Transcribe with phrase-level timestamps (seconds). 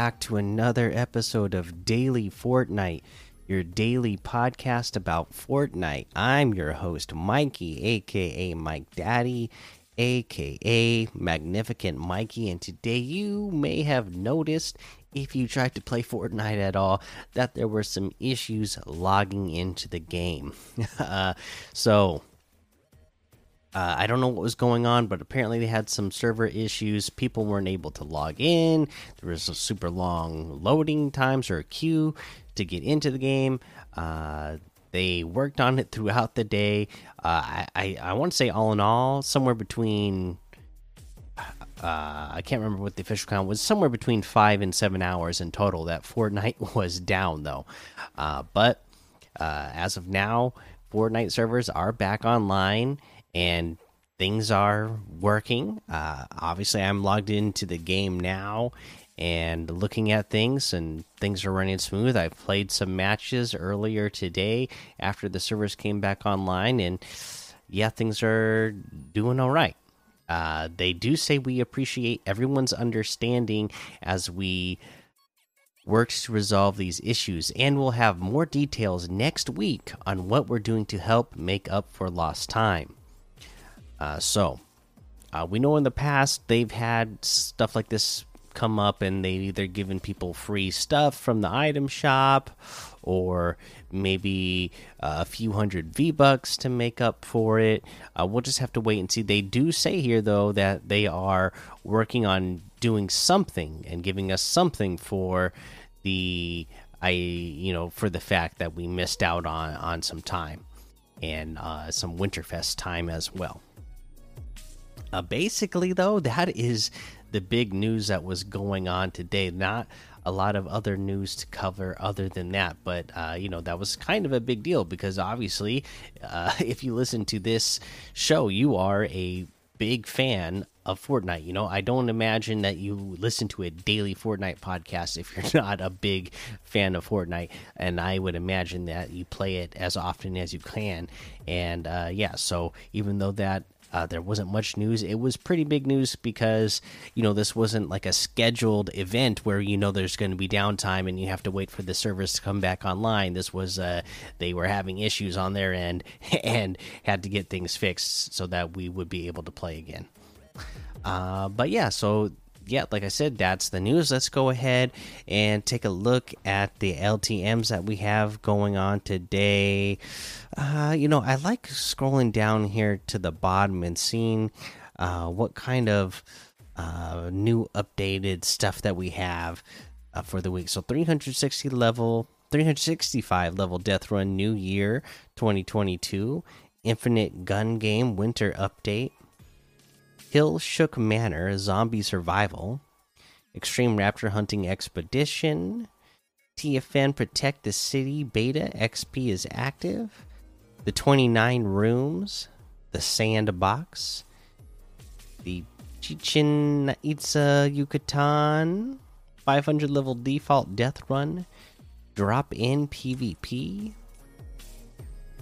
[0.00, 3.02] Back to another episode of Daily Fortnite,
[3.46, 6.06] your daily podcast about Fortnite.
[6.16, 9.50] I'm your host, Mikey, aka Mike Daddy,
[9.98, 14.78] aka Magnificent Mikey, and today you may have noticed
[15.12, 17.02] if you tried to play Fortnite at all
[17.34, 20.54] that there were some issues logging into the game.
[20.98, 21.34] uh,
[21.74, 22.22] so,
[23.74, 27.08] uh, I don't know what was going on, but apparently they had some server issues.
[27.08, 28.88] People weren't able to log in.
[29.20, 32.14] There was a super long loading times or a queue
[32.56, 33.60] to get into the game.
[33.96, 34.56] Uh,
[34.90, 36.88] they worked on it throughout the day.
[37.22, 40.38] Uh, I I, I want to say all in all, somewhere between
[41.38, 43.60] uh, I can't remember what the official count was.
[43.60, 45.84] Somewhere between five and seven hours in total.
[45.84, 47.66] That Fortnite was down though,
[48.18, 48.82] uh, but
[49.38, 50.54] uh, as of now,
[50.92, 52.98] Fortnite servers are back online
[53.34, 53.78] and
[54.18, 55.80] things are working.
[55.88, 58.72] Uh, obviously, I'm logged into the game now
[59.16, 62.16] and looking at things, and things are running smooth.
[62.16, 66.98] I've played some matches earlier today after the servers came back online, and
[67.68, 69.76] yeah, things are doing all right.
[70.28, 74.78] Uh, they do say we appreciate everyone's understanding as we
[75.84, 80.58] works to resolve these issues, and we'll have more details next week on what we're
[80.58, 82.94] doing to help make up for lost time.
[84.00, 84.58] Uh, so,
[85.32, 89.42] uh, we know in the past they've had stuff like this come up, and they've
[89.42, 92.50] either given people free stuff from the item shop,
[93.02, 93.56] or
[93.92, 97.84] maybe uh, a few hundred V bucks to make up for it.
[98.18, 99.22] Uh, we'll just have to wait and see.
[99.22, 101.52] They do say here, though, that they are
[101.84, 105.52] working on doing something and giving us something for
[106.02, 106.66] the
[107.02, 110.64] I you know for the fact that we missed out on on some time
[111.22, 113.60] and uh, some Winterfest time as well.
[115.12, 116.90] Uh, basically, though, that is
[117.32, 119.50] the big news that was going on today.
[119.50, 119.86] Not
[120.24, 123.78] a lot of other news to cover other than that, but uh, you know that
[123.78, 125.84] was kind of a big deal because obviously,
[126.22, 127.80] uh, if you listen to this
[128.12, 129.46] show, you are a
[129.78, 131.44] big fan of Fortnite.
[131.44, 135.62] You know, I don't imagine that you listen to a daily Fortnite podcast if you're
[135.62, 136.32] not a big
[136.64, 140.60] fan of Fortnite, and I would imagine that you play it as often as you
[140.60, 141.08] can.
[141.46, 145.02] And uh, yeah, so even though that uh, there wasn't much news.
[145.02, 146.80] It was pretty big news because
[147.14, 150.48] you know this wasn't like a scheduled event where you know there's going to be
[150.48, 153.34] downtime and you have to wait for the service to come back online.
[153.34, 154.02] This was uh,
[154.38, 156.04] they were having issues on their end
[156.44, 160.08] and had to get things fixed so that we would be able to play again.
[161.04, 162.30] Uh, but yeah, so
[162.70, 164.10] yeah, like I said, that's the news.
[164.10, 164.92] Let's go ahead
[165.26, 169.98] and take a look at the LTMs that we have going on today.
[170.56, 174.50] Uh, you know, I like scrolling down here to the bottom and seeing
[174.98, 176.22] uh, what kind of
[176.76, 179.62] uh, new updated stuff that we have
[180.14, 180.68] uh, for the week.
[180.68, 185.02] So 360 level, 365 level Death Run New Year
[185.36, 186.44] 2022,
[186.84, 189.12] Infinite Gun Game Winter Update.
[190.30, 192.80] Hill Shook Manor Zombie Survival,
[193.52, 195.88] Extreme Raptor Hunting Expedition,
[196.56, 200.24] TFN Protect the City Beta XP is active,
[200.84, 202.46] the 29 Rooms,
[202.92, 204.22] the Sandbox,
[205.42, 205.64] the
[206.00, 209.00] Chichen Itza Yucatan,
[209.44, 211.44] 500 level default death run,
[212.14, 213.94] drop in PvP,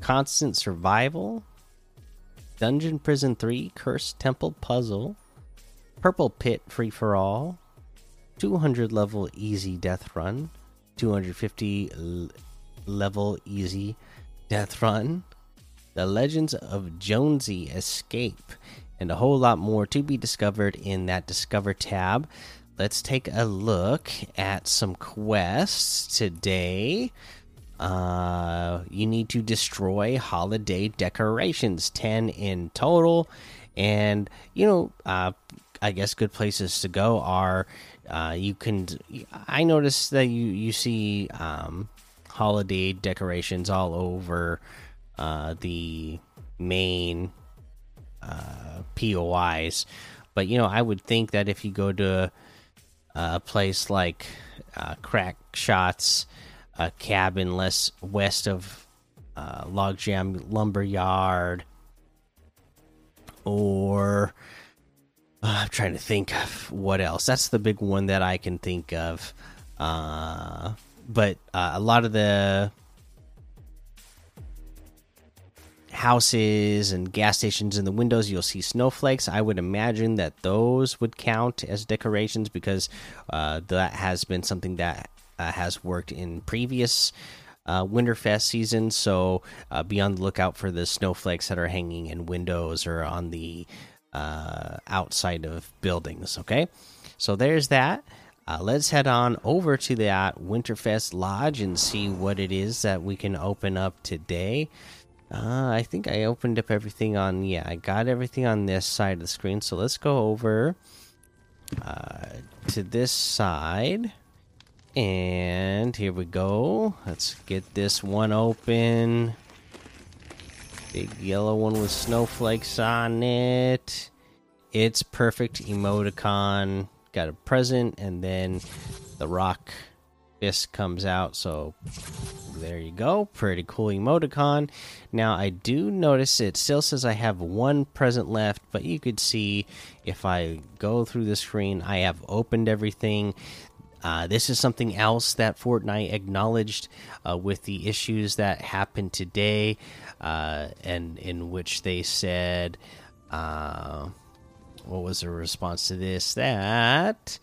[0.01, 1.43] constant survival,
[2.59, 5.15] Dungeon Prison 3 Cursed Temple Puzzle,
[6.01, 7.57] Purple Pit Free for All,
[8.39, 10.51] 200 level Easy Death Run,
[10.97, 12.31] 250
[12.85, 13.95] level Easy
[14.49, 15.23] Death Run,
[15.95, 18.53] The Legends of Jonesy Escape,
[18.99, 22.29] and a whole lot more to be discovered in that Discover tab.
[22.77, 27.13] Let's take a look at some quests today.
[27.79, 33.29] Uh, you need to destroy holiday decorations, 10 in total.
[33.77, 35.33] And, you know, uh,
[35.81, 37.67] I guess good places to go are
[38.09, 38.89] uh, you can.
[39.47, 41.89] I noticed that you, you see um,
[42.29, 44.61] holiday decorations all over
[45.19, 46.19] uh, the
[46.59, 47.33] main
[48.23, 49.87] uh, POIs.
[50.35, 52.33] But, you know, I would think that if you go to
[53.15, 54.27] a place like
[54.77, 56.27] uh, Crack Shots,
[56.79, 58.87] a cabin less west of
[59.37, 61.65] uh, Logjam Lumberyard,
[63.45, 64.35] or
[65.43, 67.27] uh, I'm trying to think of what else.
[67.27, 69.33] That's the big one that I can think of.
[69.79, 70.73] Uh,
[71.09, 72.73] but uh, a lot of the
[75.91, 81.01] houses and gas stations in the windows you'll see snowflakes i would imagine that those
[81.01, 82.89] would count as decorations because
[83.31, 87.13] uh, that has been something that has worked in previous
[87.67, 92.07] uh, winterfest seasons so uh, be on the lookout for the snowflakes that are hanging
[92.07, 93.67] in windows or on the
[94.13, 96.67] uh, outside of buildings okay
[97.19, 98.03] so there's that
[98.47, 103.03] uh, let's head on over to that winterfest lodge and see what it is that
[103.03, 104.69] we can open up today
[105.31, 109.15] uh, I think I opened up everything on, yeah, I got everything on this side
[109.15, 109.61] of the screen.
[109.61, 110.75] So let's go over
[111.83, 112.29] uh,
[112.69, 114.13] to this side.
[114.99, 116.93] And here we go.
[117.07, 119.35] Let's get this one open.
[120.93, 124.11] Big yellow one with snowflakes on it.
[124.73, 126.89] It's perfect emoticon.
[127.13, 128.61] Got a present, and then
[129.19, 129.71] the rock
[130.41, 131.37] fist comes out.
[131.37, 131.75] So
[132.57, 133.27] there you go.
[133.27, 134.69] Pretty cool emoticon.
[135.13, 139.21] Now, I do notice it still says I have one present left, but you could
[139.21, 139.65] see
[140.05, 143.35] if I go through the screen, I have opened everything.
[144.03, 146.89] Uh, this is something else that Fortnite acknowledged
[147.29, 149.77] uh, with the issues that happened today,
[150.21, 152.79] uh, and in which they said,
[153.31, 154.09] uh,
[154.85, 156.35] what was the response to this?
[156.35, 157.39] That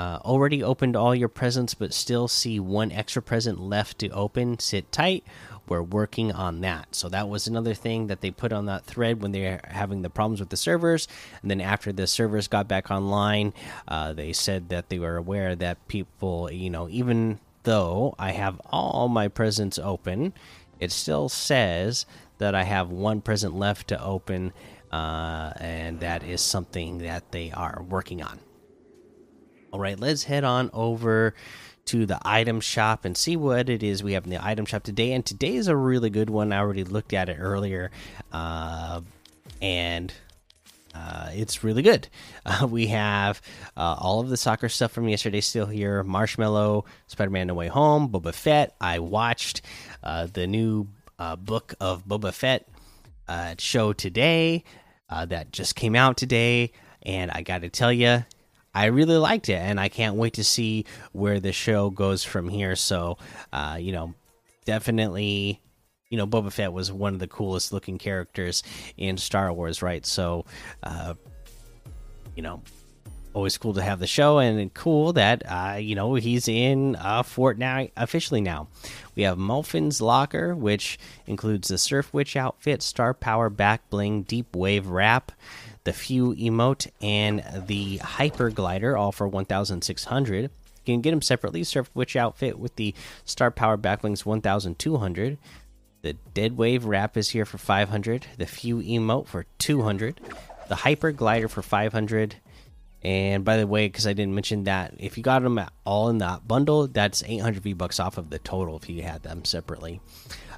[0.00, 4.58] uh, already opened all your presents, but still see one extra present left to open.
[4.58, 5.24] Sit tight.
[5.68, 6.94] We're working on that.
[6.94, 10.08] So that was another thing that they put on that thread when they're having the
[10.08, 11.06] problems with the servers.
[11.42, 13.52] And then after the servers got back online,
[13.86, 18.58] uh, they said that they were aware that people, you know, even though I have
[18.70, 20.32] all my presents open,
[20.78, 22.06] it still says
[22.38, 24.54] that I have one present left to open.
[24.90, 28.40] Uh, and that is something that they are working on.
[29.72, 31.32] All right, let's head on over
[31.86, 34.82] to the item shop and see what it is we have in the item shop
[34.82, 35.12] today.
[35.12, 36.52] And today is a really good one.
[36.52, 37.92] I already looked at it earlier,
[38.32, 39.00] uh,
[39.62, 40.12] and
[40.92, 42.08] uh, it's really good.
[42.46, 43.40] Uh, we have
[43.76, 47.68] uh, all of the soccer stuff from yesterday still here Marshmallow, Spider Man No Way
[47.68, 48.74] Home, Boba Fett.
[48.80, 49.60] I watched
[50.02, 50.88] uh, the new
[51.18, 52.66] uh, book of Boba Fett
[53.60, 54.64] show today
[55.10, 56.72] that just came out today.
[57.02, 58.24] And I got to tell you,
[58.74, 62.48] I really liked it, and I can't wait to see where the show goes from
[62.48, 62.76] here.
[62.76, 63.18] So,
[63.52, 64.14] uh, you know,
[64.64, 65.60] definitely,
[66.08, 68.62] you know, Boba Fett was one of the coolest looking characters
[68.96, 70.06] in Star Wars, right?
[70.06, 70.44] So,
[70.82, 71.14] uh,
[72.36, 72.62] you know,
[73.32, 77.22] always cool to have the show, and cool that uh, you know he's in uh,
[77.22, 78.68] Fortnite officially now.
[79.14, 84.54] We have Molfin's Locker, which includes the Surf Witch outfit, Star Power back bling, Deep
[84.54, 85.32] Wave wrap
[85.84, 90.42] the Few emote, and the Hyper Glider, all for 1,600.
[90.42, 90.50] You
[90.84, 91.64] can get them separately.
[91.64, 92.94] Surf outfit with the
[93.24, 95.38] Star Power Backlings 1,200.
[96.02, 98.26] The Dead Wave wrap is here for 500.
[98.38, 100.20] The Few emote for 200.
[100.68, 102.36] The Hyper Glider for 500.
[103.02, 106.18] And by the way, because I didn't mention that, if you got them all in
[106.18, 110.00] that bundle, that's 800 V bucks off of the total if you had them separately.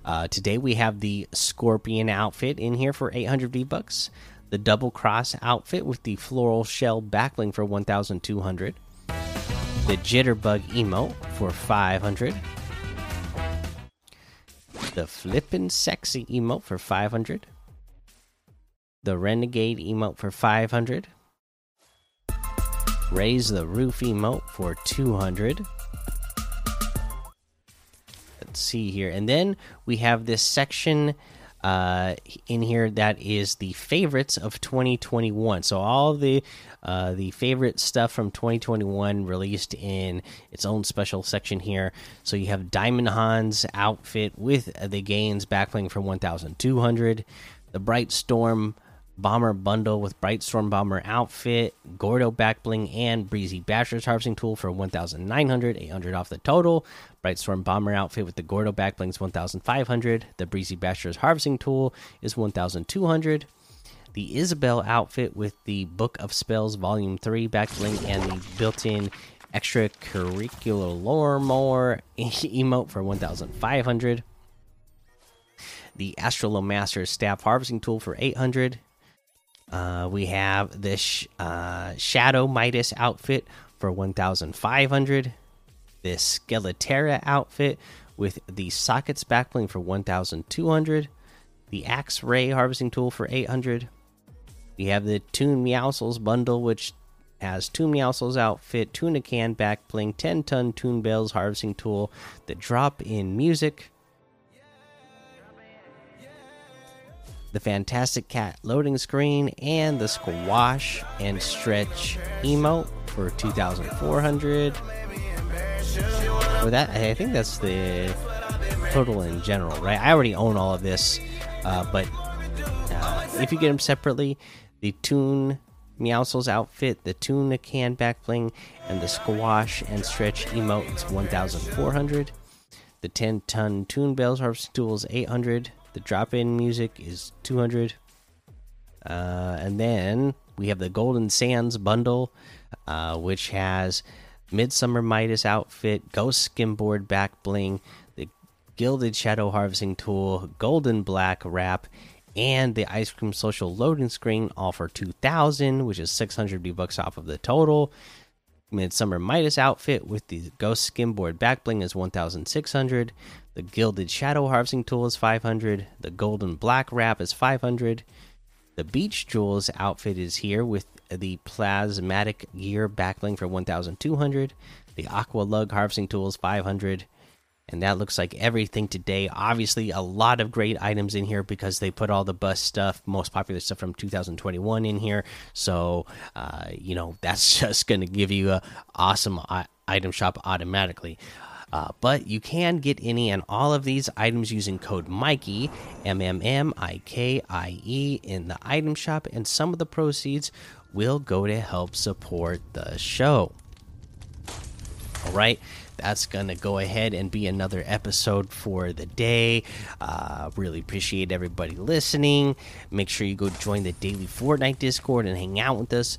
[0.05, 4.11] Uh, today we have the Scorpion outfit in here for 800 V bucks
[4.53, 8.75] the double cross outfit with the floral shell backbling for 1200
[9.87, 12.35] the jitterbug emote for 500
[14.94, 17.47] the flippin' sexy emote for 500
[19.03, 21.06] the renegade emote for 500
[23.11, 25.65] raise the roof emote for 200
[28.53, 29.09] let's see here.
[29.09, 29.56] And then
[29.87, 31.15] we have this section
[31.63, 32.17] uh,
[32.47, 35.63] in here that is the favorites of 2021.
[35.63, 36.43] So all the
[36.83, 41.93] uh, the favorite stuff from 2021 released in its own special section here.
[42.25, 47.25] So you have Diamond Hanz outfit with the gains backbling for 1,200.
[47.71, 48.75] The Bright Storm
[49.19, 54.73] Bomber bundle with Bright Storm Bomber outfit, Gordo backbling, and Breezy Basher's harvesting tool for
[54.73, 56.87] 1,900, 800 off the total.
[57.21, 60.27] Bright Storm Bomber outfit with the Gordo backblings 1,500.
[60.39, 63.45] The Breezy Basher's harvesting tool is 1,200.
[64.15, 69.11] The Isabelle outfit with the Book of Spells Volume 3 backbling and the built-in
[69.55, 74.25] extracurricular lore more emote for 1,500.
[75.95, 78.81] The Astrolomaster's staff harvesting tool for 800
[79.72, 83.46] uh, we have this uh, Shadow Midas outfit
[83.79, 85.32] for 1,500.
[86.02, 87.79] This Skeleterra outfit
[88.17, 91.08] with the sockets backbling for 1,200.
[91.70, 93.88] The Axe Ray harvesting tool for 800.
[94.76, 96.93] We have the Toon Meowscles bundle, which
[97.41, 102.12] has Toon Meowscles outfit, Tuna Can backbling, 10 ton Toon Bells harvesting tool,
[102.46, 103.91] the drop in music,
[107.53, 114.77] the Fantastic Cat loading screen, and the Squash and Stretch emote for 2,400.
[114.77, 118.15] For that, I think that's the
[118.91, 120.01] total in general, right?
[120.01, 121.21] I already own all of this,
[121.65, 122.09] uh, but
[122.91, 124.39] uh, if you get them separately,
[124.81, 125.59] the Toon
[126.01, 128.53] Meowscles outfit, the Tuna Can back bling,
[128.89, 132.31] and the Squash and Stretch emote, it's 1,400.
[133.03, 135.73] The 10 ton Toon Bells Harvest Tool is 800.
[135.93, 137.94] The drop in music is 200.
[139.05, 142.32] Uh, and then we have the Golden Sands bundle,
[142.87, 144.03] uh, which has
[144.51, 147.81] Midsummer Midas outfit, Ghost Skimboard back bling,
[148.17, 148.29] the
[148.77, 151.87] Gilded Shadow Harvesting Tool, Golden Black wrap,
[152.37, 156.99] and the Ice Cream Social loading screen, all for 2000, which is 600 V bucks
[156.99, 157.93] off of the total.
[158.70, 163.13] Midsummer Midas outfit with the Ghost Skimboard back bling is 1600.
[163.55, 165.87] The Gilded Shadow Harvesting Tool is 500.
[166.01, 168.03] The Golden Black Wrap is 500.
[168.77, 174.55] The Beach Jules outfit is here with the Plasmatic Gear backbling for 1200.
[174.94, 177.05] The Aqua Lug Harvesting Tool is 500.
[177.69, 179.29] And that looks like everything today.
[179.29, 183.03] Obviously, a lot of great items in here because they put all the best stuff,
[183.06, 185.25] most popular stuff from 2021 in here.
[185.53, 188.63] So, uh, you know, that's just going to give you a
[188.94, 189.41] awesome
[189.87, 191.19] item shop automatically.
[191.72, 195.70] Uh, but you can get any and all of these items using code Mikey
[196.05, 199.86] M M M I K I E in the item shop, and some of the
[199.86, 200.52] proceeds
[200.93, 203.52] will go to help support the show.
[205.24, 205.58] All right,
[205.96, 209.62] that's gonna go ahead and be another episode for the day.
[210.00, 212.56] Uh, really appreciate everybody listening.
[212.91, 216.19] Make sure you go join the daily Fortnite Discord and hang out with us.